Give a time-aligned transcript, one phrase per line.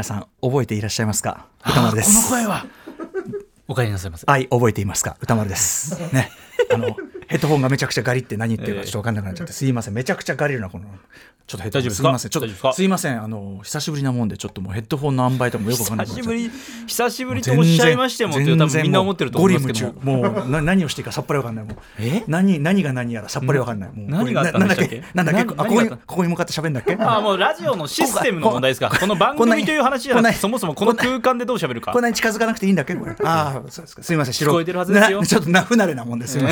[0.00, 1.46] 皆さん覚えていらっしゃいますか？
[1.62, 2.30] 歌丸です。
[2.30, 2.64] この声は。
[3.68, 4.24] お帰りなさいませ。
[4.26, 5.18] はい覚えていますか？
[5.20, 6.00] 歌丸です。
[6.14, 6.30] ね。
[6.72, 6.96] あの
[7.30, 10.86] ヘッドホンがめちゃくちゃガリって何言ってるかちょっと分かんなくなっちゃって、すいません、めちゃくちゃガリるな、この。
[11.46, 16.06] ちょっとヘッドホンすいません、ちょっとすいません、あの久しぶりなもんで、ちょっともうヘッドホンの塩梅とかもよく分かんない。
[16.06, 16.50] 久しぶり、
[16.88, 20.44] 久しぶりとおっしゃいましてもって、みんな思ってると思うんですけども。
[20.44, 21.64] うな何をしていいかさっぱり分かんない。
[21.64, 22.24] もうえ？
[22.26, 23.92] 何何が何やらさっぱり分かんない。
[23.92, 25.02] もう何がなんだっけ？
[25.14, 25.44] なんだっけ？
[25.44, 26.96] ここにここに向かって喋るんだっけ？
[26.98, 28.90] あもうラジオのシステムの問題ですか？
[28.90, 31.92] この番組という話じゃない、そもそもこの空間でどう喋るか。
[31.92, 32.94] こんなに近づかなくていいんだっけ？
[32.94, 33.16] これ。
[33.24, 34.02] ああ、そうですか。
[34.04, 34.52] すいません、白。
[34.52, 35.22] 聞こえてるはずですよ。
[35.26, 36.46] ちょっとな不慣れなもんですよ。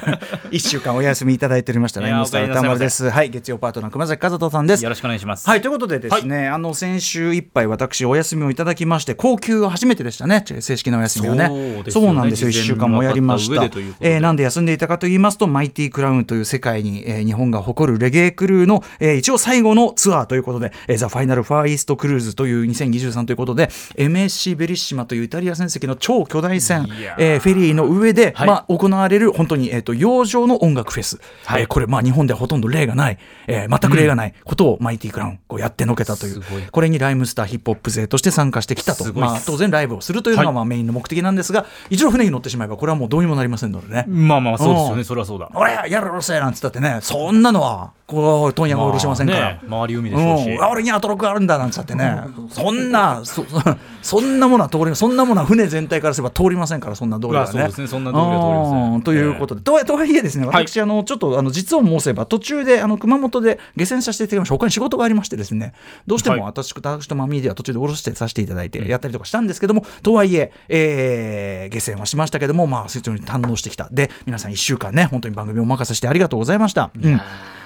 [0.50, 3.10] 一週間お休みいただいておりましたね、M スタ歌丸です。
[3.10, 4.82] はい、月曜パートナー、熊崎和人さんです。
[4.82, 5.48] よろしくお願いします。
[5.48, 11.46] はい、ということでですね、はい、あの、先週いっぱい私、お休みをいただきまして、高級初めてでしたね、正式なお休みをね。
[11.88, 13.64] そう、ね,、なんですよ、一週間もやりました。
[14.00, 26.86] えー、なんで休んでいたかと言いますと、マイティクラウンという世界に、えー、日本が誇るレゲエクルーの、えー、一応最後のツアーということで、えー、ザ・ファイナル・ファーイースト・クルーズという2023ということで、MSC ベリッシマというイタリア船籍の超巨大船、
[27.18, 31.62] えー、フェリーの上で、はい、まあ、行われる、本当に、えーと洋上の音楽フェス、はい。
[31.62, 36.42] えーこれ、まあ、日本ではほとんど例がない、えー全く例がないことをマイティクラウンこうやってのけたという。
[36.70, 40.54] これにライムスターヒップホップ勢として参加してきたと、まあ、当然ライブをするというのがはい。
[40.54, 44.04] まあメインの目的なんですが、一度船に乗ってしまえばこれはもうどうにもなりませんのでね。
[44.08, 45.04] まあまあそうですようんね。
[45.04, 45.50] それはそうだ。
[45.54, 49.40] 俺やるろせなんつったってねそんなのはこう問屋が下ろしませんから。
[49.40, 50.50] まあね周り海でしょうし。
[50.50, 53.44] うん、俺にアトロクあるんだなんつってね、そんなそ
[54.02, 57.44] そんなものは通りそんなものは船全体からすれば通りませんからそんな道理はね。
[57.44, 57.86] まあそうですね。
[57.88, 58.94] そんな道理は通りません。
[58.94, 59.02] うん。
[59.02, 65.72] ということで、とはいとはいえですね私、あのちょっとあの実を申せば途中であの熊本で下船させていただきました他に仕事がありましてですね。
[66.06, 66.44] どうしてもはい。
[66.44, 73.88] 私,、私とマミーでは途中で降ろしてさせていただいてやったりとかしたんですけども、とはいええー下船はしましたけどもまあ非常に堪能してきた。
[73.90, 76.90] で皆さん1週間ね本当に番組をお任せしてありがとうございました。
[77.00, 77.20] うん。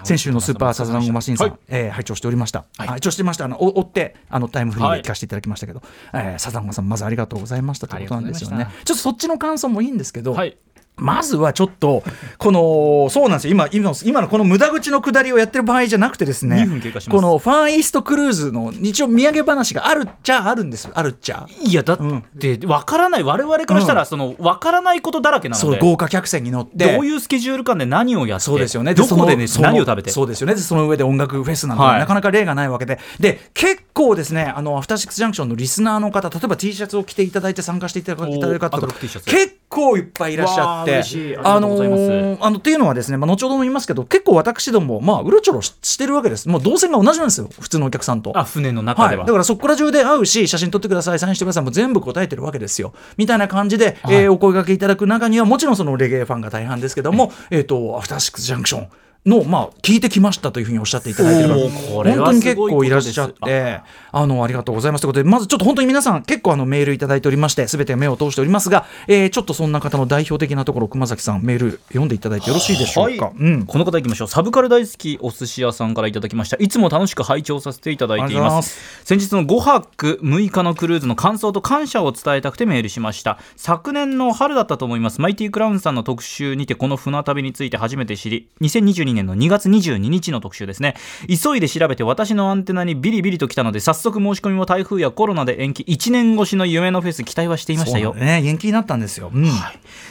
[0.04, 2.64] 先週のスーパーサザンゴマシンさん、はいえー拝聴しておりました。
[2.78, 3.44] はい拝聴してました。
[3.46, 8.68] あのお追ってあのタイムフリーで聞かせていただきましたけど、えーサザンゴさんまずありがとうございましたということなんですよね。
[8.84, 10.56] ちょっとそっちの感想もいいんですけど、はい
[10.96, 12.02] まずはちょっと、
[12.38, 21.46] この、そうなんですよ、今、今の今のこの無駄口の下りをやってる場合じゃなくてですね2分経過しますこのファンイーストクルーズの、一応土産話があるっちゃあるんですあるっちゃ。
[21.62, 21.98] いやだっ
[22.38, 26.92] て分からない我々からしたらその分からないことだらけなそう、ので豪華客船に乗って。
[26.92, 28.94] どういうスケジュール感で何をやってそうですよね。
[28.94, 30.54] そのどこでねその何を食べてそうですよね。
[30.54, 32.98] でその上で音楽フェスなんて、はいなかなか例がないわけで。
[33.18, 40.85] で、結構ですね、あの、アフターシックスジャンクションのリスナーの方、例えば T シャツを着ていただいて参加していただいた方とか結構いっぱいいらっしゃって。
[40.90, 41.36] わあ嬉しい。
[41.36, 42.02] ありがとうございます。
[42.02, 46.48] ーあの、っていうのはですね、まあ、後ほども言いますけど、結構私ども、まあ、うろちょろししてるわけです。
[46.48, 47.48] もう動線が同じなんですよ。
[47.60, 48.32] 普通のお客さんと。
[48.36, 49.08] あ船の中は。
[49.08, 52.92] い、では、だからそこら中で会うし写真撮ってくださいサインしてくださいもう全部答えてるわけですよ。
[53.16, 58.88] みたいな感じで、えーお声掛けいただく中にはもちろんそのレゲエファンが大半ですけども、えっ、とアフターシックスジャンクション
[59.26, 63.80] の、まあ、聞いてきましたというふうにおっしゃっていただいてるからおーこれは本当に結構いらっしゃって
[64.12, 73.34] あのありがとうございますということでまずちょっと本当に皆さん結構あのメールいただいておりましてすべて目を通しておりますが、えーちょっとそんな方の代表的なところ熊崎さんメール読んでいただいてよろしいでしょうか、はい。
[73.38, 73.66] うん。
[73.66, 74.28] この方いきましょう。
[74.28, 76.56] サブカル大好きお寿司屋さんからいただきました。
[76.58, 79.04] いつも楽しく拝聴させていただいています。
[79.04, 83.38] 先日の5泊6日のクルーズの感想と感謝を伝えたくてメールしました。
[83.56, 85.20] 昨年の春だったと思います。
[85.20, 90.94] マイティクラウンさんの特集にてこの船旅について初めて知り2022年の2月22日の特集ですね。
[91.28, 95.82] 急いで調べて私のアンテナにビリビリと来たので早速申し込みも台風やコロナで延期。
[95.82, 98.14] 1年越しの夢のフェス期待はしていましたよ。
[98.14, 98.42] ね。
[98.44, 99.50] 延期になったんですよ、うん。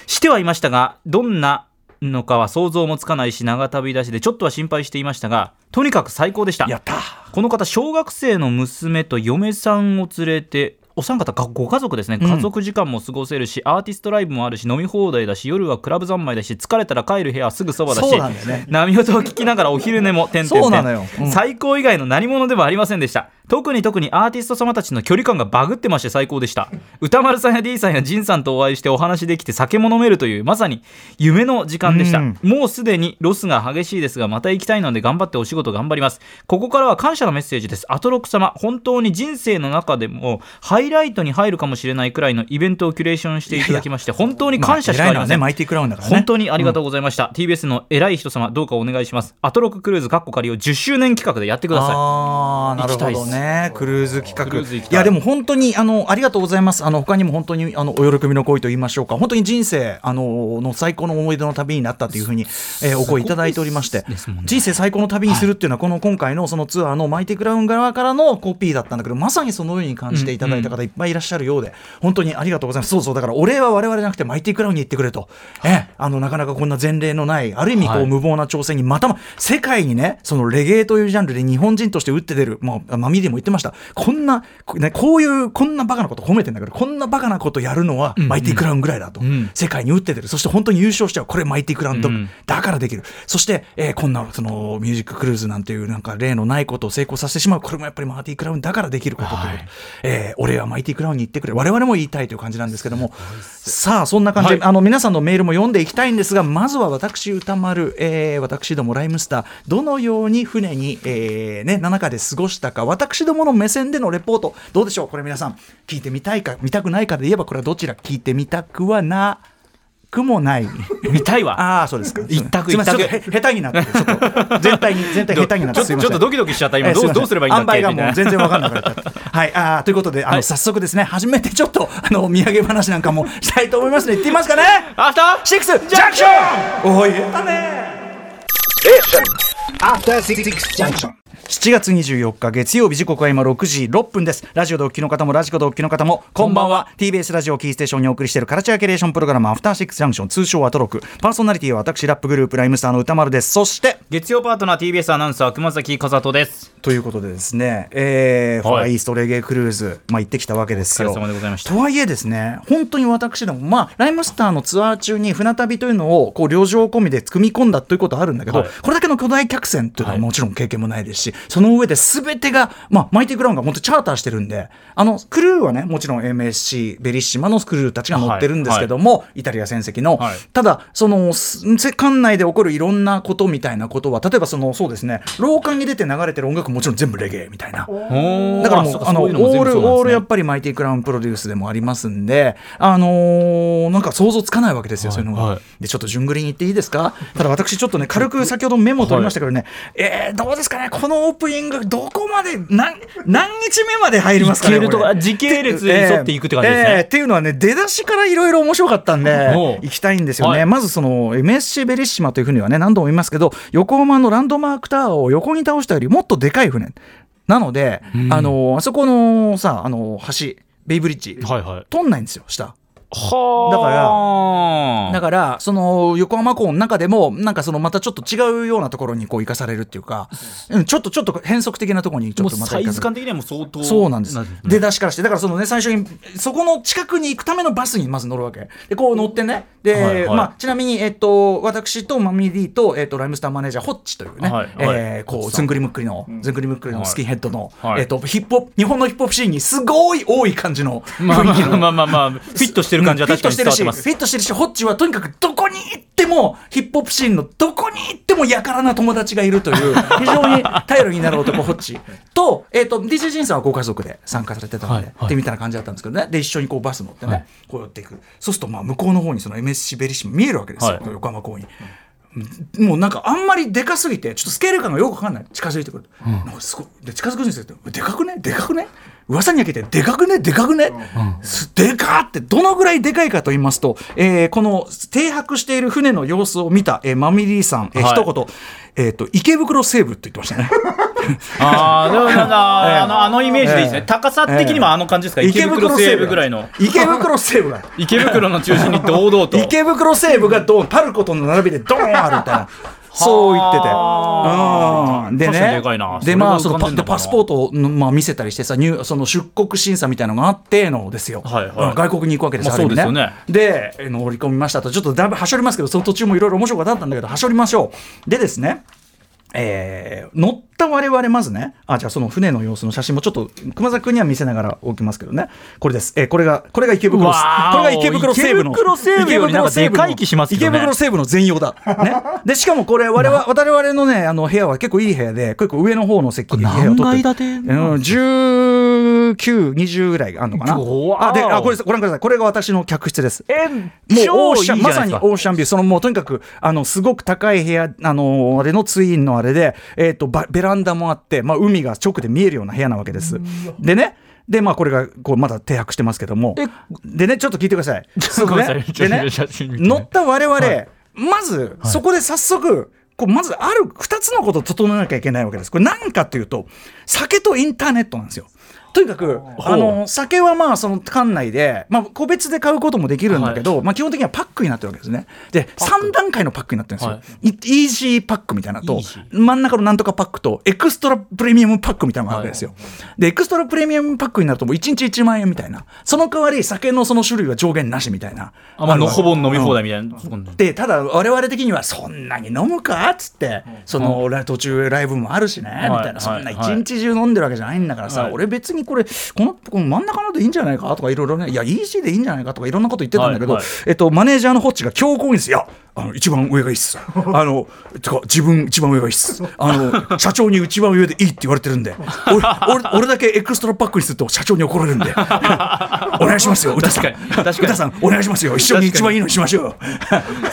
[0.08, 1.68] してはいましたがどんな
[2.02, 6.68] のかは想像もつかないし長旅だしでちょっとは心配していましたがとにかく最高でした。
[6.68, 6.96] やった
[7.32, 12.18] この方小学生の娘と嫁さんを連れてお三方がご家族ですね。
[12.22, 12.30] うん。
[12.30, 18.66] 家族時間も過ごせるし、アーティストライブもあるし飲み放題だし夜はクラブ三昧だし疲れたら帰る部屋はすぐそばだしそうなんだよね。
[18.72, 21.04] 波音を聞きながらお昼寝も点々そうなのよ。
[21.20, 21.32] うん。
[21.32, 26.70] 最高以外の何者でもありませんでした特に特にアーティスト様たちの距離感がバグってまして最高でした。
[27.02, 30.82] 宇多丸さんや D さんやジンさんとお会いしてお話できて酒も飲めるというまさに
[31.18, 32.38] 夢の時間でした、うん。
[32.44, 36.20] もうすでにロスが激しいですがまた行きたいので頑張ってお仕事頑張ります。
[36.48, 37.86] ここからは感謝のメッセージです。
[37.90, 53.72] アトロク様本当に人生の中でもハイライトに入るかもしれないくらいのイベントをキュレーションしていただきまして本当に感謝しかありません、まあねマイティクラウンだからね本当にありがとうございました、TBS の偉い人様どうかお願いしますアトロククルーズかっこ仮を10周年企画でやってくださいああなるほど行きたいっね。
[53.74, 54.60] クルーズ企画。
[54.60, 54.78] い。
[54.78, 56.84] いやでも本当にあのありがとうございます。
[56.84, 59.18] あの他にも本当にあのお喜びの声と言いましょうか。
[59.18, 62.44] 本当に人生あのの最高の思い出の旅になったというふうに、
[62.84, 64.06] えーお声いただいておりまして。
[64.08, 64.16] ね
[64.46, 72.90] 人生最高の旅にするっていうのはこの今回のそのツアーのマイティクラウン側からのコピーだったんだけどまさにそのように感じていただいた方いっぱいいらっしゃるようで本当にありがとうございます。
[72.90, 75.30] そうそうだからお礼は我々じゃなくてマイティクラウンに行ってくれと、
[75.64, 83.74] えあのなかなかこんな前例のないある意味こう、はい無謀な挑戦にまたま世界にねそのレゲエというジャンルで日本人として打って出る、まあ、マミデでも言ってました。
[83.94, 89.50] こんなこ,、ね、こういうこんなバカなこと褒めてんだけどこんなバカなことやるのはマイティクラウンぐらいだと、ん。
[89.54, 90.28] 世界に打って出る。
[90.28, 92.30] そして本当に優勝しちゃうこれマイティクラウンだ,、うん。
[92.46, 93.04] だからできる。
[93.28, 97.62] そして、えーこんなそのミュージッククルーズなんていうなんか例のないことを成功させてしまう。
[97.62, 99.68] これもやっぱりマイティクラウンだからできることと、はい。
[100.04, 101.54] えー俺はマイティクラウンに行ってくれ。
[101.54, 103.14] 我々も言いたいという感じなんですけども。
[103.42, 104.50] さあそんな感じ。
[104.50, 104.70] で、はい。
[104.70, 115.08] あの皆さんのメールも読んでいきたいんですがまずは私歌丸、えー私どもライムスターどのように船に、えーね、7日で過ごしたか私どもの目線でのレポートどうでしょう？
[115.08, 115.56] これ皆さん
[115.88, 117.96] 聞いてみたいか見たくないかで言えばこれはどちら？
[117.96, 119.40] 聞いてみたくはな
[120.12, 120.68] くもない。
[121.12, 121.60] 見たいわ。
[121.60, 122.22] ああそうですか。
[122.30, 122.98] 一択一択。
[123.32, 124.60] 下手になってちょっと。
[124.60, 126.94] 全体に全体下手になってちょっとドキドキしちゃった今。
[126.94, 127.82] どうどうすればいいんだっけ？
[127.82, 129.12] がもう全然わかんなくなっちゃった。
[129.38, 130.44] はい、あーということで、あの、はい。
[130.44, 134.64] 早速ですね、初めてちょっと、あの、土産話なんかもしたいと思いますので、行ってみますかね？
[134.96, 136.98] アフターシックスジャンクション。
[136.98, 137.96] おい、言ったね。
[139.82, 140.44] After Six
[140.78, 141.25] Junction.
[141.46, 144.48] 7月24日月曜日時刻は今6時6分です。
[144.56, 146.88] ラジオでお聞きの方もラジコでお聞きの方もこんばんは。
[146.98, 151.02] TBS ラジオキーステーションにお送りしているカルチャーキュレーションプログラムアフターシックスジャンクション通称アトロク。
[151.22, 153.52] パーソナリティは私ラップグループライムスターの歌丸です。
[153.52, 156.74] そして月曜パートナー TBS アナウンサー熊崎和人です。
[156.82, 158.84] ということでですね、えーはい。
[158.84, 161.14] ファーイーストレゲエクルーズ、まあ、行ってきたわけですよ。
[161.14, 161.20] と
[161.78, 168.70] はいえですね、本当に私ども、まあ、ライムスターのツアー中に船旅というのを、こう、旅情込みで組み込んだということはあるんだけど、はい。
[168.82, 170.22] これだけの巨大客船というのははい。
[170.22, 180.36] もちろん経験もないですし、その上で全てが、まあ、マイティクラウンが本当にチャーターしてるんで、あの、クルーはね、もちろん MSC、ベリッシマのクルーたちが乗ってるんですけども、イタリア船籍の、はい。
[180.54, 181.66] ただ、その、す
[181.96, 187.80] 艦内で起こるいろんなことみたいなことは、例えばその、そうですね、廊下に出て流れてる音楽もちろん全部レゲエみたいな。
[187.80, 187.86] だ
[188.70, 195.44] からもう、あの、オール、オールやっぱりマイティクラウンプロデュースでもありますんで、あのーなんか想像つかないわけですよ、そういうのが。
[195.44, 195.60] はい。
[195.82, 197.14] で、ちょっと順繰りに言っていいですか？
[197.38, 199.66] ただ私ちょっとね、軽く先ほどメモ取りましたけどね、
[199.96, 202.96] えーどうですかね、このオープニング、どこまで、何、
[203.26, 204.80] 何日目まで入りますかね。
[205.20, 210.58] 時系列に沿っていくって感じですねえーえーっていうのはね、出だしからいろいろ面白かったんで行きたいんですよね。
[210.58, 216.94] はいまずその MSC ベリッシマという船はね、何度も言いますけど、横浜のランドマークタワーを横に倒したよりもっとでかい船。
[217.48, 218.02] なので、
[218.32, 220.56] あの、あそこのさ、あの、橋、
[220.88, 222.76] ベイブリッジ、はいはい通んないんですよ、下。
[223.16, 230.30] はだかららだから、その横浜港の中でも、なんかそのまたちょっと違うようなところにこう生かされるっていうか、
[230.70, 232.86] うん、ちょっとちょっと変則的なところにちょっとまたサイ。
[232.86, 234.40] ズ感的にはもう相当そうなんです。
[234.40, 236.06] ね出だしからして、だからそのね、最初に、
[236.38, 238.68] そこの近くに行くためのバスにまず乗るわけ。
[238.90, 239.66] で、こう乗ってね。
[239.84, 251.78] で、はいはいまあ、ちなみに、えっと、私とマミリーと、えっと、ライムスターマネージャー、ホッチというね、はいえーこう、ずんぐりむっくりの、ずんぐりむっくりのスキンヘッドの、はいえっと、ヒップホップ、日本のヒップホップシーンにすごい多い感じのまあ雰囲気の。
[251.78, 262.00] まあまあまあまあフィットしてる感じは確かに伝わってますフィットしてるし、フィットしてるしホッチはとにかくどこに行っても、ヒップホップシーンのどこに行ってもやからな友達がいるという、 非常に頼りになる男、ホッチ。
[262.34, 266.28] と、えっ、と、DJ ジンさんはご家族で参加されてたので、はいみたいな感じだったんですけどね。
[266.30, 267.46] で、一緒にこうバス乗ってね、はい。
[267.68, 268.20] こう寄っていく。
[268.40, 271.02] そうすると、まあ、向こうの方にその MSC ベリッシマ見えるわけですよ、はい。
[271.06, 271.66] 横浜港に。
[272.80, 275.46] もうなんかあんまりでかすぎてちょっとスケール感がよくわかんない。
[275.54, 276.86] 近づいてくる、なんかすごい。
[277.04, 277.66] で近づくんですよ。
[277.66, 278.36] でかくね？
[278.38, 278.88] でかくね？
[279.28, 280.38] 噂には聞いてでかくね？
[280.40, 280.92] でかくね、
[281.42, 282.42] すでかって。
[282.42, 288.22] どのぐらいでかいかと言いますと、えーこの停泊している船の様子を見た、えーマミリーさん、えーはい。
[288.22, 288.46] 一言、
[288.96, 290.70] えー、と池袋西部って言ってましたね。
[291.60, 296.70] ああでもなんか あのあのイメージでいいですね、ええ高さ的にもあの感じですか、池袋西部ぐらいの。
[296.80, 299.58] 池袋西部が 池袋の中心に堂々と。
[299.58, 302.68] 池袋西部がドーンパルコとの並びでドーンあるみたいな。
[303.16, 303.88] そう言ってて。
[303.88, 305.38] うん。
[305.38, 305.82] でね。
[306.20, 311.42] でで、まあ、そのパでパスポートを、まあ、見せたりしてさ、入その出国審査みたいなのがあってのですよ。
[311.42, 317.92] はいはいうん外国に行くわけです、まあそうですよねで、え乗り込みましたと、ちょっとだいぶはしょりますけど、その途中もいろいろ面白かったんだけど、はしょりましょ
[318.28, 318.30] う。
[318.30, 318.84] でですね、
[319.56, 325.48] えー乗った我々まずね、あ、じゃあその船の様子の写真もちょっと、熊崎君には見せながら置きますけどね。
[325.80, 326.14] これです。
[326.18, 327.42] えーこれが、これが池袋です。
[327.72, 328.72] これが池袋西部の。
[328.72, 331.76] 池袋西部よりなんかでかい気しますね池袋西部の全容だ。
[331.86, 332.16] ね。
[332.46, 338.02] で、しかもこれ、我々、我々のね、あの、部屋は結構いい部屋で、結構上の方の席に部屋を取って何階建てうん、
[339.34, 341.30] 19、20ぐらいあるのかな？
[341.30, 342.20] あ、で、あ、これご覧ください。
[342.20, 343.44] これが私の客室です。
[343.48, 353.40] えもうオーシャン、まさにオおーシャンビュー、そのもうとにかく、あの、すごく高い部屋、あの、あれのツインのあれで、えっ、と、ばベランダもあって、まあ、海が直で見えるような部屋なわけです。
[353.80, 354.18] でね、
[354.48, 356.68] で、まあ、これが、こう、まだ停泊してますけどもえ、
[357.04, 358.08] でね、ちょっと聞いてください。
[358.20, 359.26] そうごめんなさいでね、
[359.80, 360.60] 乗った我々、
[361.14, 365.72] まず、そこで早速、こうまずある2つのことを整えなきゃいけないわけです。
[365.72, 366.68] これ何かというと、
[367.06, 368.48] 酒とインターネットなんですよ。
[368.96, 375.28] とにかくあの酒はまあその館内で、まあ、個別で買うこともできるんだけど、まあ、基本的にはパックになってるわけですね。
[375.52, 377.50] で3段階のパックになってるんですよ、はい。
[377.50, 382.74] イイージーパックみたいなのと真ん中のなんとかパックとエクストラプレミアムパックみたいなのがあるわけですよ、
[383.18, 385.84] でエクストラプレミアムパックになるともう1日1万円みたいな。
[386.06, 388.54] その代わり酒のその種類は上限なしみたいな。
[388.78, 396.22] あまあほぼ飲み放題みたいな、でただ我々的にはそんなに飲むかっつってそのラ途中ライブもあるしねみたいな。
[396.22, 398.32] そんな一日中飲んでるわけじゃないんだからさはい。
[398.32, 399.10] 俺別にこれこ
[399.46, 400.96] のこの真ん中のでいいんじゃないか？
[400.96, 401.50] とかいろいろね。
[401.50, 403.72] いや EC でいいんじゃないかとかいろんなこと言ってたんだけどはいはい。
[403.88, 405.50] えっとマネージャーのホッチが強硬にです。
[405.50, 405.66] いや
[405.98, 406.98] あの 一番上がいいっす。
[406.98, 407.68] あの
[408.02, 409.42] てか自分一番上がいいっす。
[409.58, 411.96] あ の社長に一番上でいいって言われてるんで。
[412.28, 412.38] 俺
[412.76, 415.14] 俺俺だけエクストラパックにすると社長に怒られるんで。
[416.20, 417.06] お願いしますよ宇多さん。
[417.38, 418.56] 宇多さんお願いしますよ。
[418.56, 419.64] 一緒に一番いいのにしましょう。
[419.66, 419.76] よ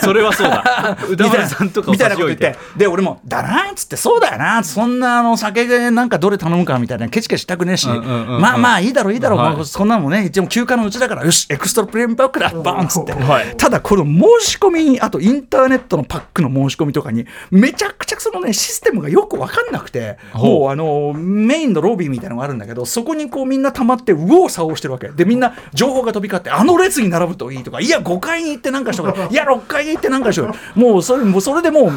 [0.01, 0.97] それはそうだ。
[1.09, 9.55] 宇多丸さんとかをみたいなこと言ってで俺も「だな」っつって「そうだよな」そんなあの酒でなんかどれ頼むかみたいなケチケチしたくねえし、うんうんうんうんまあまあいいだろういいだろう、はい。
[9.57, 12.50] まあそんなのもね一応休暇のうちだからよしエクストラプレミアムパックだ。
[12.50, 25.09] バーンっつって、はいただこの申し込みにあとインターネットのパックの申し込みとかにめちゃくちゃそのねシステムがよく分かんなくてもうあのメインのロビーみたいなのがあるんだけどそこにこうみんな溜まって右往左往してるわけ。
[25.09, 31.91] でみんな情報が飛び交ってあの列に並ぶといいとかいや5 階に行ってなんかしとかいや6階に行ってなんかしとかもうそれもうそれでもうう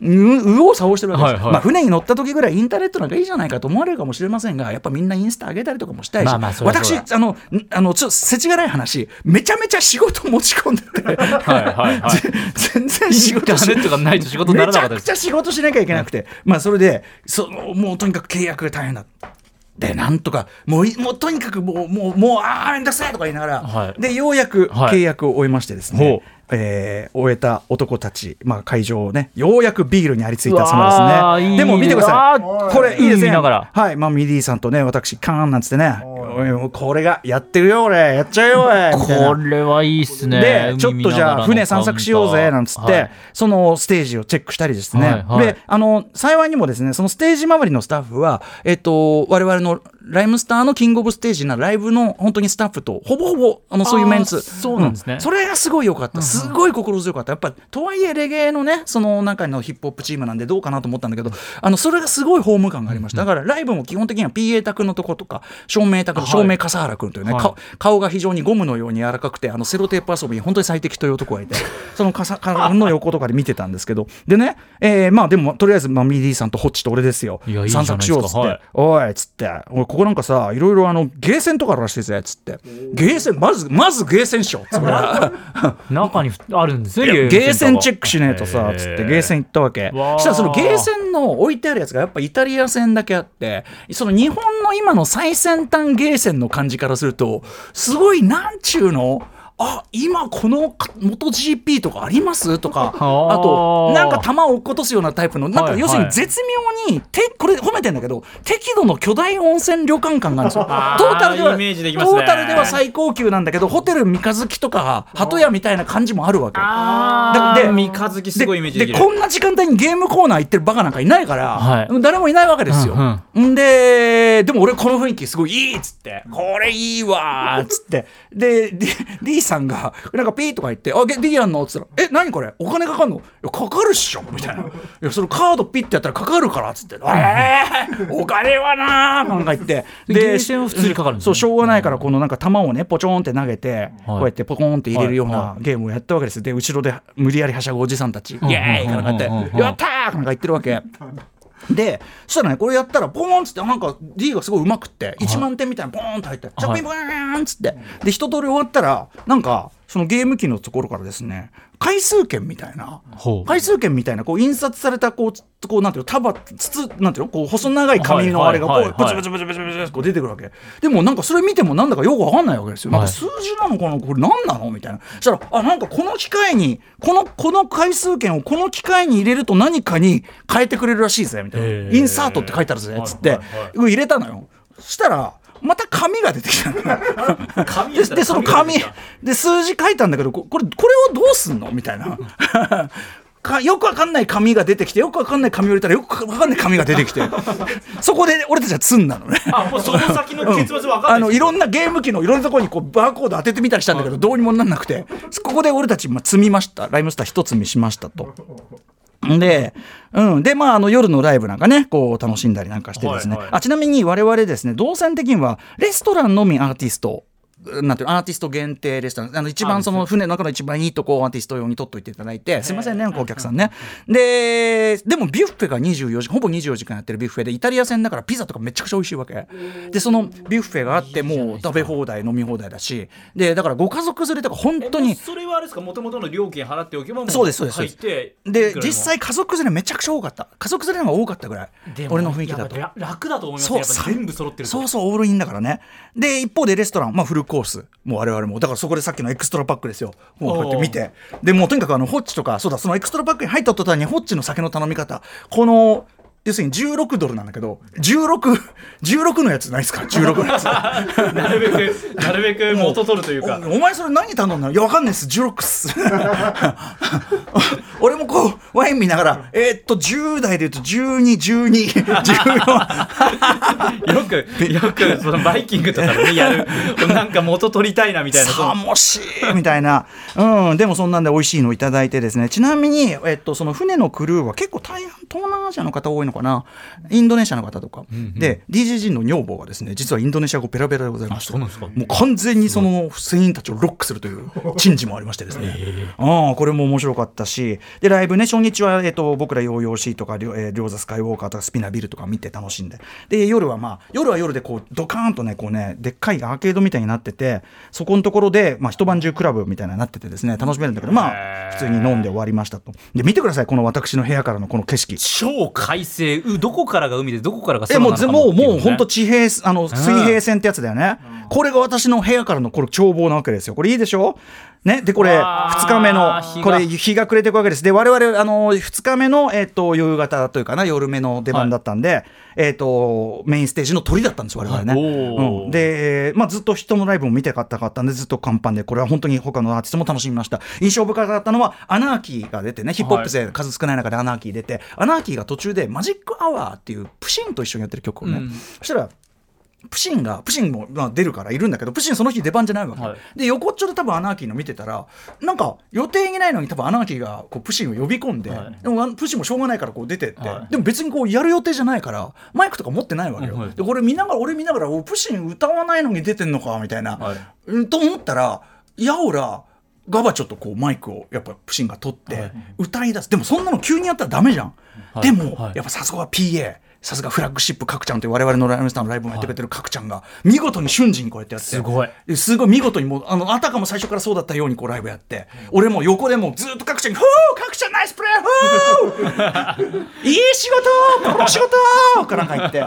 [0.00, 0.26] 右
[0.60, 1.32] 往左往してるわけです。
[1.32, 1.52] よ、はいはい。
[1.52, 7.36] まあ、船に乗った時ぐらいインターネットなんかいいじゃないかと思われるかもしれませんがやっぱみんなインスタ上げたりとかもしたいし、まあまあ私あのん
[7.70, 12.16] あのちょっと世知辛い話めちゃめちゃ仕事持ち込んでてはいはいはい。
[12.16, 12.32] ぜ
[12.74, 19.04] 全然イ仕事しンターネットがないと仕事にならなかっためちゃくちゃ仕事しなきゃいけなくて、まあそれでそのもうとにかく契約が大変だ
[19.78, 24.00] でなんとかもういもうとにかくもうもうもうああめんどくせえとか言いながら、はい。
[24.00, 24.98] でようやくはい。
[24.98, 26.20] 契約を終えましてですね、ほう。
[26.54, 31.56] えー終えた男たち、まあ、会場をねようやくビールにありついた様うですね。
[31.56, 32.40] でも見てください。
[32.40, 33.30] これいいですね。
[33.30, 33.96] はい。
[33.96, 36.02] まあミディさんとね私カーンなんつってね
[36.34, 37.96] おいこれがやってるよ俺。
[37.96, 40.40] やっちゃうよ俺これはいいっすね。
[40.40, 43.10] でちょっとじゃあ船散策しようぜなんつって、はい。
[43.32, 45.46] そのステージをチェックしたりですね、はいはい。
[45.46, 54.40] であの幸いにもですねそのステージ周りのスタッフは、えっと、我々のライムスターのキングオブステージなライブの本当にスタッフとほぼほぼあのそういうメンツ。
[54.40, 55.18] そうなんですね。
[55.20, 56.22] それがすごい良かった。
[56.22, 57.32] すごい心強かった。
[57.32, 63.24] やっぱとはいえレゲエのねその中のヒップホップチームなんでどうかなと思ったんだけどあのそれがすごいホーム感がありました。
[63.24, 67.42] だからライブも基本的には PA 宅のとことか照明卓の照明笠原君というね、はい。
[67.42, 71.54] か顔が非常にゴムのように柔らかくてあのセロテープ遊びに本当に最適という男がいて
[71.94, 72.38] その笠
[72.74, 77.40] の横とかで見てたんですけどでね、えーまあでもとりあえず、まあ、ミディさんとホッチと俺ですよ。
[77.68, 78.60] 散策しようっつって、はい。
[78.74, 79.50] おいっつって。
[79.70, 82.58] ここなんかさいろいろあのゲーセンとかあるらしいぜっつって。
[82.94, 84.86] ゲーセンまずまずゲーセンしようっつって。
[85.92, 88.76] 中にあるんですねいやゲーセンチェックしねえとへさー。
[88.76, 89.90] つってゲーセン行ったわけ。
[89.92, 97.42] そしたらそのゲーセンの置いてあるやつがやっぱイタリア戦だけあってその日本の今の最先端ゲー平線の感じからすると
[97.72, 99.26] すごいなんちゅうの？
[99.64, 102.58] あ今この元 GP とかあります？
[102.58, 106.40] とか あとなんか球を落っことすようなタイプのなんかはい要するに絶
[106.88, 110.46] 妙にてこれ褒めてんだけど適度の巨大温泉旅館感がある。
[110.46, 110.64] んですよ。
[110.64, 112.18] トあーータルではイメージできますね。
[112.18, 116.60] トータルでは最高級なんだけどホテル三日月とか鳩屋みたいな感じもあるわけ。
[116.60, 121.88] あでー三日月すごいイメージでこんな時間帯にゲームコーナー行ってるバカなんかいないから、はい。
[122.00, 122.94] 誰もいないわけですよ。
[123.34, 123.54] うんん。
[123.54, 128.06] ででも俺この雰囲気すごいいいっつってこれいいわーっつって。
[128.32, 128.72] で
[129.22, 132.52] D さんがなんかピーとか言って「あゲ D やんの?」っつったら「え何これ？
[132.58, 134.66] お金かかんの?」かかるっしょ」みたいな「い
[135.00, 139.84] やそのカードピッてやったらかかるから」っつって「えー、 お金はなー」なんか言って。
[140.08, 141.22] ゲーセンは普通にかかるね。
[141.22, 146.36] そうしょうがないからこのなんか球をねポチョンって投げて、こうやってポコンって入れるようなゲームをやったわけです。
[146.36, 148.50] よで後ろで無理やりはしゃぐおじさんたち「イん。
[148.50, 149.38] エーイ!」からこうやうんうん。
[149.38, 149.42] うん。
[149.42, 149.48] うん。
[149.48, 150.80] って「やったー!」なんか言ってるわけ。
[151.70, 156.94] でそしたらねこれやったらポーンっつってなんか D がすごいうまくって1万点みたいなポーンって入ってチャピンポー
[157.38, 157.76] ンっつって。
[158.04, 163.02] で一通り終わったらなんかそのゲーム機のところからですね回数券みたいな
[163.46, 170.50] 回数券みたいなこう印刷されたこうつこうなんていうの束筒なんていうのこう細長い紙のあれがこうはいブツブツブツブツブツこう出てくるわけ。
[170.80, 172.90] でもなんかそれ見てもなんだかよくわかんないわけですよ。
[172.90, 174.00] なんか数字なのかな？
[174.00, 174.70] これ何なの？
[174.70, 175.00] みたいな。
[175.16, 181.90] そしたらあなんかこの機械にこのこの回数券をこの機械に入れると何かに変えてくれるらしいぜみたいな。
[181.90, 183.38] インサートって書いてあるぜっつって
[183.76, 184.48] 入れたのよ。
[184.78, 186.72] そしたらまた紙が出てきた
[187.88, 188.74] ででその紙
[189.22, 192.18] で数字書いたんだけどここれこれをどうすんのみたいな。
[193.42, 197.22] かよくわかんない紙が出てきてよくわかんない紙を入れたらよくわかんない紙が出てきて
[198.00, 199.36] そこで俺たちは積んだのね。
[199.52, 205.06] あもうその先の結末わかんないあのいろんなゲーム機のいろんなところにこうバーコード当ててみたりしたんだけどどうにもなんなくて
[205.42, 208.32] ここで俺たちまあ積みましたライムスター一積みしましたと。
[209.38, 209.74] で、
[210.12, 210.42] うん。
[210.42, 213.36] で、まあ、あの、夜のライブなんかね、こう、楽しんだりなんかしてですね。
[213.36, 217.24] はいはいあ、ちなみに我々ですね、動線的には、レストランのみアーティスト、
[217.82, 223.70] なんていうのアーティスト限定レストラン、あの一番その船の中の一番いいとこをアーティスト用に取っといていただいて、すいませんね、お客さんね。
[224.08, 229.46] で、でもビュッフェが24時間、ほぼ24時間やってるビュッフェで、イタリア戦だからピザとかめちゃくちゃ美味しいわけ。
[229.90, 235.80] で、そのビュッフェがあって、もう食べ放題、飲み放題だし、で、だからご家族連れとか本当に、それはあれですか？
[235.80, 237.96] もともとの料金払っておけばもそうですそうです。
[238.44, 240.48] で実際家族連れめちゃくちゃ多かった。
[240.58, 241.70] 家族連れの方が多かったぐらい。
[242.10, 242.76] 俺の雰囲気だと。
[242.96, 244.70] 楽だと思いますそう全部揃ってると。
[244.70, 245.80] そうそうオールインだからね。
[246.16, 247.84] で一方でレストラン、まあ、フルコース。
[248.06, 248.58] もう我々も。
[248.60, 250.14] だからそこでさっきのエクストラパックですよ。
[250.38, 251.10] もうこうやって見て。
[251.42, 255.22] でもうとにかくあのホッチとかそうだそのエクストラパックに入った途端にホッチの酒の頼み方。
[255.50, 256.06] この
[256.44, 258.60] 要するに16ドルなんだけど1616
[259.02, 260.64] 16のやつないですか？16のやつ。
[261.34, 261.76] なるべく
[262.20, 263.60] なるべく元取るというか。
[263.64, 264.72] おお前それ何頼んだの？
[264.72, 265.26] いやわかんないっす。
[265.26, 265.94] 16っす。
[268.00, 272.02] 俺もこうワイン見ながらえーっと10代で言うと121214
[274.12, 276.66] よくよくそのバイキングとかでねやる。
[277.06, 278.50] なんか元取りたいなみたいな。
[278.50, 279.20] そさのもしい
[279.54, 280.06] みたいな、
[280.36, 282.48] うん、でもそんなんで美味しいのいただいてですね。
[282.48, 286.64] ちなみに、えっと、その船のクルーは結構大半東南アジアの方多いのかな？
[287.10, 288.04] インドネシアの方とか、
[288.36, 291.86] で DJG の女房がですね実はインドネシア語ペラペラでございましてあそうなんですか？
[291.86, 295.74] もう完全にその船員たちをロックするという 珍事もありましてですね、
[296.18, 297.78] ああこれも面白かったし。
[298.00, 302.98] でライブね初日は、えっと、僕らヨーヨーシーとかりょえー、両座スカイウォーカーとかスピナビルとか見て楽しんで。
[303.28, 312.92] で夜はまあ夜は夜でこうドカーンとねこうねでっかいアーケードみたいになっててそこのところで、まあ、一晩中クラブみたいななっててですね楽しめるんだけどまあ普通に飲んで終わりましたと。
[313.14, 315.16] で見てくださいこの私の部屋からのこの景色。
[315.16, 323.74] 超快晴うどこからが海でどこからが空なのかもうもう本当と地平あの水平線ってやつだよね、これが私の部屋からのこれ眺望なわけですよ。
[323.74, 324.36] これいいでしょ？
[324.84, 325.86] ね、でこれわー。
[325.86, 327.84] 2日目のこれ日が暮れていくわけです。
[327.84, 332.24] で我々あの2日目の、えっと夕方というかな夜目の出番だったんで、
[332.56, 335.02] えっとメインステージの鳥だったんです我々ね、はい。
[335.02, 335.70] うん。
[335.70, 340.60] で、えーまあ、ずっと人のライブも見てかったかったんでずっと乾パンでこれは本当に他のアーティストも楽しみました。
[340.80, 348.50] 印象深かったのはアナーキーが出てねヒップホップ勢数少ない中でアナーキー出て、アナーキーが途中でマジックアワーっていうプシンと一緒にやってる曲をね、うん。
[348.50, 349.08] そしたら
[349.90, 353.38] プシンがプシンもまあ出るからいるんだけどプシンその日出番じゃないわけ、はい。
[353.38, 355.06] で横っちょで多分アナーキーの見てたら
[355.40, 358.78] なんか予定にないのに多分アナーキーがこうプシンを呼び込んで、はい。
[358.82, 360.68] でもプシンもしょうがないからこう出てって、はい。
[360.70, 367.36] でも別にこうやる予定じゃないからマイクとか持ってないわけよ、はいでこれ見ながら俺見ながらおプシン歌わないのに出てんのかみたいな、はい。
[367.66, 368.62] うんと思ったら
[368.96, 369.62] やおら
[370.08, 372.52] ガバちょっとこうマイクをやっぱプシンが取ってはい。
[372.78, 374.74] 歌い出す、でもそんなの急にやったらダメじゃん、
[375.14, 375.22] はい。
[375.22, 375.72] でも、はい。
[375.76, 381.66] やっぱさすがは PA さすがフラッグシップ角ちゃんという我々のライブスターのライブもやってくれてる角ちゃんが見事に瞬時にこうやってやって。
[381.66, 382.08] すごい。
[382.26, 387.24] ですごい見事にもうあのあたかも最初からそうだったようにこうライブやって、俺も横でもうずっと角ちゃんに「ふう
[387.56, 390.70] 角ナイスプレーいい仕
[391.22, 392.80] 事この仕事!」かなんか言って。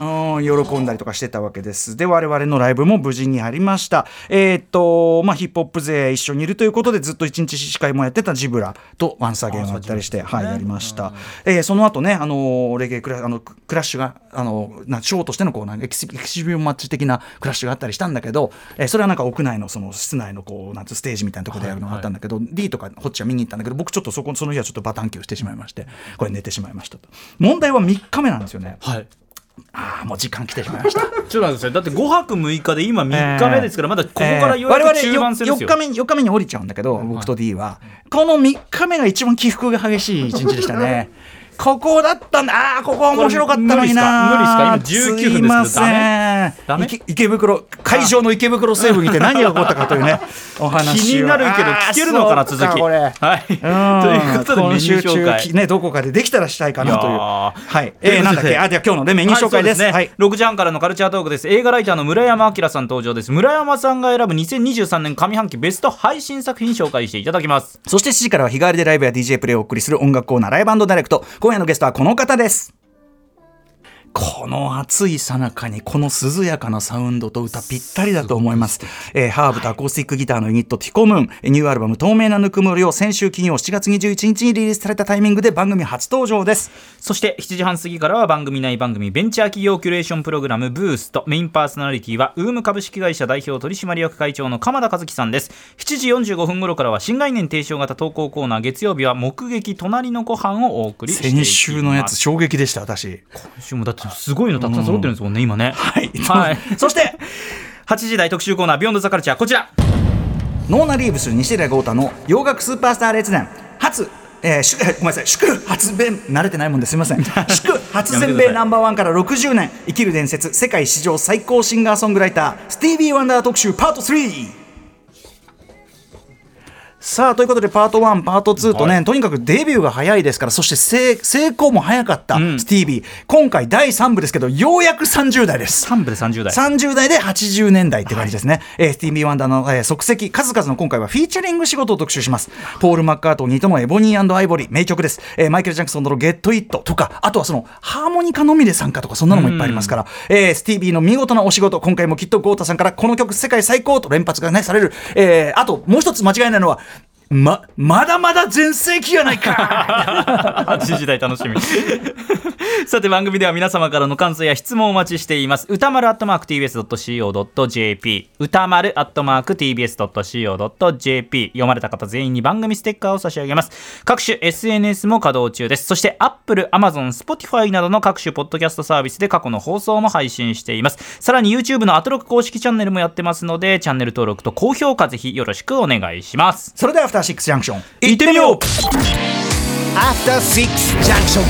[0.00, 1.96] うん喜んだりとかしてたわけです。
[1.96, 4.06] で我々のライブも無事にありました。
[4.28, 11.12] えーっとまあヒップホップ勢一緒にいるということでずっと一日司会もやってたジブラとワンサゲンをやったりして、はいやりました、
[11.44, 27.08] えーその後ねあのレゲエクラあのクラッシュがあのなショーとしてのこうなエキシエキシビオンマッチ的なクラッシュがあったりしたんだけど、えーそれはなんか屋内のその室内のこうなんつうステージみたいなところでやるのがあったんだけど、D とかホッチは見に行ったんだけど僕ちょっとそこその日はちょっとバタンキューしてしまいましてこれ寝てしまいましたと。
[27.38, 28.76] 問題は3日目なんですよね。
[28.80, 29.06] はい。
[29.72, 31.00] ああもう時間来てしまいました。
[31.00, 41.10] ちょっと待ってくだって5泊6日で今3日目ですから、まだここからようえー我々やく中盤戦ですよ、4日目に4日目に降りちゃうんだけど、僕と D はこの3日目が一番起伏が激しい一日でしたね
[41.58, 42.78] ここだったんだ。
[42.78, 44.30] あーここは面白かったのにな。
[44.30, 45.18] 無理っすか？
[45.18, 46.82] 今19分ですすいません。
[46.84, 50.20] 池池袋会場の池袋西部にて何が起こったかというね
[50.60, 50.94] お話を。
[50.94, 53.12] 気になるけど聞けるのかな続きはい。
[53.48, 54.14] とうん。
[54.32, 57.18] いうことでメニュー紹ねどこかでできたらしたいかなという。
[57.18, 57.92] はい。
[58.02, 58.56] えーなんだっけ？
[58.56, 59.82] あでは今日のねメニュー紹介です。
[59.82, 60.10] はいはい。
[60.18, 61.48] 6時半からのカルチャートークです。
[61.48, 63.32] 映画ライターの村山明さん登場です。
[63.32, 67.80] 村山さんが選ぶ2023年上半期ベスト配信作品紹介していただきます。
[67.86, 72.77] そして7時からは日替わりでライブや DJ プレイをお送りする音楽コーナーライブダイレクト今夜のゲストはこの方です。
[74.20, 78.80] この暑いさなかにこの涼やかなサウンドと歌ぴったりだと思います。
[79.14, 86.72] えーハーブとアコースティックギターのユニットティコムーン、ニューアルバム透明なぬくもりを先週金曜7月21日にリリースされたタイミングで番組初登場です。
[86.98, 103.22] そして7時半過ぎからは番組内番組ベンチャー企業キュレーションプログラムブーストメインパーソナリティはウーム株式会社代表取締役会長の鎌田和樹さんです7時45分頃からは新概念提唱型投稿コーナー月曜日は目撃隣のご飯をお送りしていきます先週のやつ衝撃でした、私。
[103.32, 105.72] 今週もだってすごいのたくさん揃ってるんですもんね、今ね。
[105.76, 106.10] はい。
[106.18, 106.58] はい。
[106.76, 107.18] そして、
[107.86, 109.36] 8時台特集コーナー Beyond The Culture。
[109.36, 109.68] こちら。
[110.68, 113.48] ノーナ・リーブス西寺豪太の洋楽スーパースター列伝。
[113.78, 114.08] 初
[114.42, 115.26] えー、し ごめんなさい。
[115.26, 117.24] 祝発弁慣れてないもんですみません。
[117.48, 124.67] 祝初全米ナンバーワンから60年生きる伝説世界史上最高シンガーソングライタースティービー・ワンダー特集パート3
[127.10, 129.04] さあということでパート1パート2とね、はい。
[129.04, 132.60] とにかくデビューが早いですからそして成成功も早かった、ん。
[132.60, 133.04] スティービー。
[133.26, 135.90] 今回第3部ですけどようやく30代です。
[135.90, 136.52] 3部で30代。
[136.52, 140.30] 30代で80年代って感じですね、えースティービー・ワンダーの、えー足跡。
[140.30, 142.50] 数々の今回はフィーチャリング仕事を特集します。
[142.78, 144.68] ポール・マッカートニーとのエボニーアイボリー。
[144.70, 156.78] 名曲です、えーマイケル・ジャクソンのゲット・イットとかあとはそのハーモニカのみで参加とかそんなのもいっぱいありますから、えースティービーの見事なお仕事今回もきっと豪太さんからこの曲世界最高と連発がねされる、えーあともう一つ間違いないのは
[157.30, 160.66] ま、まだまだ全盛期やないか。
[160.80, 161.56] 8時台楽しみ。
[162.86, 165.66] さて番組では皆様からの感想や質問をお待ちしています。
[165.68, 174.02] 歌丸アットマーク TBS.CO.JP 歌丸アットマーク TBS.CO.JP 読まれた方全員に番組ステッカーを差し上げます。
[174.04, 175.84] 各種 SNS も稼働中です。
[175.84, 181.18] そして Apple、Amazon、Spotify などの各種ポッドキャストサービスで過去の放送も配信しています。
[181.20, 186.72] さらに YouTube のアトロック公式チャンネルもやってますのでチャンネル登録と高評価ぜひよろしくお願いします。
[186.74, 188.58] それではターシックスジャンクション行ってみよう。
[189.96, 190.68] After Six
[191.02, 191.42] Junction.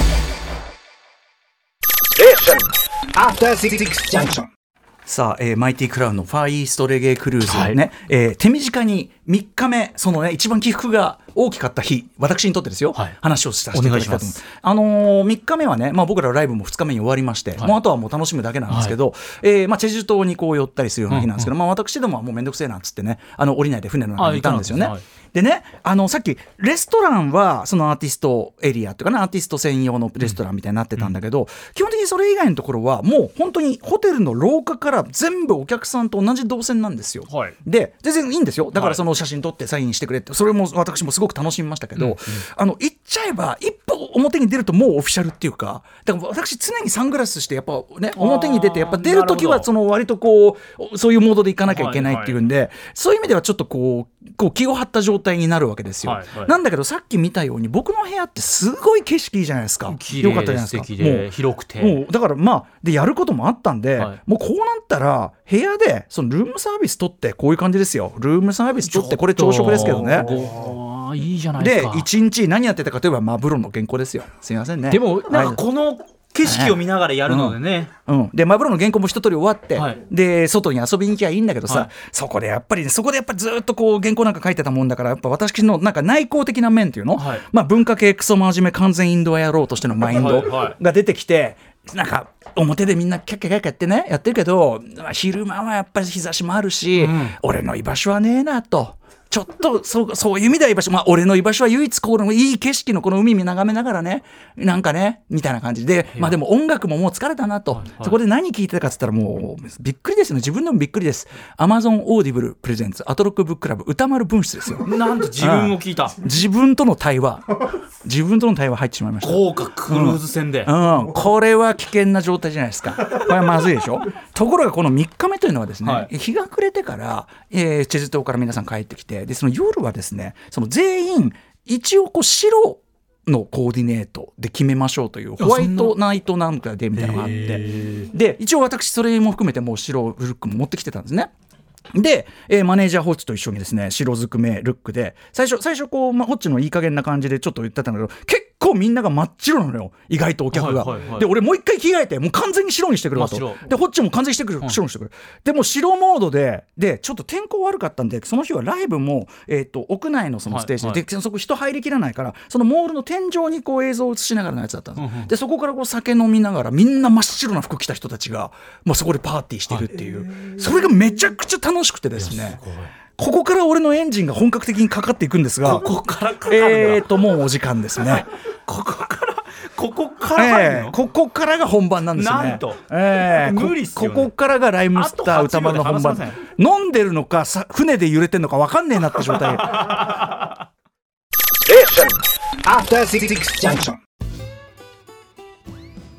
[3.15, 3.79] After Six
[4.11, 4.59] Junction.
[5.05, 7.77] さあ、えーマイティクラウンのファーイーストレゲークルーズはい。
[7.77, 13.17] ね、えー手短に3日目、そのね、一番起伏が大きかった日、私にとってですよ、はい。
[13.23, 14.45] 話をさせていただきたいと思います。
[14.61, 24.89] あのー、3日目はね、まあ、僕らライブも2日目に終わりまして、もうあとはもう楽しむだけなんですけど、えーまあ、チェジュ島にこう寄ったりするような日なんですけど、まあ、私どもはもうめんどくせえなっつってね、あの降りないで船の中にいたんですよね。
[25.39, 37.25] でね、あのさっき、レストランはそのアーティストエリアっていうかな、アーティスト専用のレストランみたいになってたんだけど、基本的にそれ以外のところは、もう本当にホテルの廊下から全部お客さんと同じ動線なんですよ。
[37.31, 37.55] はい。
[37.65, 38.67] で、全然いいんですよ。
[38.73, 42.17] だかはいらその写真撮ってサインしてくれって、それも私もすごく楽しみましたけど、
[42.57, 49.59] あの、言っちゃえば、一歩表に出るともうオフィシャルっていうか、だから私常にサングラスして、やっぱね、表に出て、やっぱ出るときなるほど。
[49.59, 50.57] はその割とこ
[50.93, 56.13] う、そういうモードで行かなきゃいけないっていうんで、そういう意味ではちょっとこう、こう気を張った状態になるわけですよ。
[56.13, 56.49] はいはい。
[56.49, 59.95] なんだけどさっき見たように僕の部屋ってすごい景色いいじゃないですか。
[59.99, 60.83] 綺よかった麗じゃないですか。
[60.83, 61.83] で素敵でもう広くて。
[61.83, 64.23] もうだからまあでやることもあったんで、はい。
[64.27, 68.13] もうこうなったら部屋でそのルームサービス取ってこういう感じですよ。
[68.19, 70.23] ルームサービス取ってこれ朝食ですけどね。
[70.27, 71.95] ごいいじゃないでですか。
[71.97, 74.25] 一日何やってたかといえばマブロの原稿ですよ。
[74.41, 74.91] すいませんね。
[74.91, 75.57] でもなんはい。
[75.57, 75.99] かこの
[76.39, 80.07] 景色を見ながらやるのでね、うん、でマブロの原稿も一通り終わって、はい。
[80.11, 81.89] で外に遊びに行きゃいいんだけどさ、はい。
[82.13, 87.41] そこでやっぱりねそこでやっぱりずっとこう原稿なんか書いてたもんだからやっぱ私のなんか内向的な面っていうの、はい。
[87.51, 90.43] まあ、文化系クソ真面目完全インドア野郎としてのマインド
[90.81, 91.57] が出てきて、
[91.95, 98.98] なんか表でみんなキャッキャキャッキャやってねやってるけど、まあ昼間はやっぱり日差しもあるし、ん俺の居場所はねえなと。
[99.31, 104.23] ちょっとそうそういう意味では居場所、まあ、俺の居場所は唯一このいい景色のこの海見眺めながらね
[104.57, 110.39] なんかねみたいな感じで、まあ、でも音楽ももう疲れたなと、はいそこで何聴いてたかっつったらもうびっくりですよね。
[110.39, 111.27] 自分でもびっくりです。
[111.59, 114.87] Amazon オーディブルプレゼンツアトロックブッククラブ歌丸分室ですよ。
[114.87, 116.11] なんと自分を聞いた？
[116.25, 117.43] 自分との対話。
[118.05, 119.33] 自分との対話入ってしまいました。
[119.33, 122.93] 豪華クルーズ船で、うん、これは危険な状態じゃないですか。
[122.93, 124.01] これはまずいでしょ。
[124.35, 126.19] ところがこの3日目というのはですね、はい。
[126.19, 131.33] 日が暮れてから、えーチェジュ島から皆さん帰ってきて、でその夜はですね、その全員
[131.65, 132.81] 一応こう白
[133.27, 141.31] のコーディネートで決めましょうというホワイトナイトなんかでみたいなのがあって、で一応私それも含めてもう白ルックも持ってきてたんですね。
[141.95, 149.93] で、えーマネージャーホッチと一緒にですね白ずくめルックで最初最初こう、まあ、ホッチのいい加減な感じでちょっと言ってたんだけど結構みんなが真っ白なのよ。
[150.09, 151.21] 意外とお客が、はいはいはい。
[151.21, 153.37] で俺もう一回着替えてもう完全に白にしてくるわと
[153.69, 155.11] でホッチも完全にしてくる、白にしてくる。
[155.45, 168.51] でもう白モードででちょっと天候悪かったんでその日はライブも、えー、と屋内のそのステージで,、はいでそこ人入りきらないからそのモールの天井にこう映像を映しながらのやつだったんです、でそこからこう酒飲みながらみんな真っ白な服着た人たちが、
[168.85, 172.61] まあ、そこでパーティーしてるっていう、それがめちゃくちゃ楽しくてですね
[173.19, 178.25] ここから俺のエンジンが本格的にかかっていくんですがここからかかえーともうお時間ですね。
[178.65, 179.35] ここから
[179.75, 182.51] ここからええここからが本番なんですよね。
[182.51, 186.81] なんとええこ無理っすよねここからがライムスター歌丸の本8秒で話番。
[186.81, 189.57] 飲んでるのかさ船で揺れてんのか分かんねえなって状態。
[192.65, 193.27] After Six
[193.61, 194.08] Junction.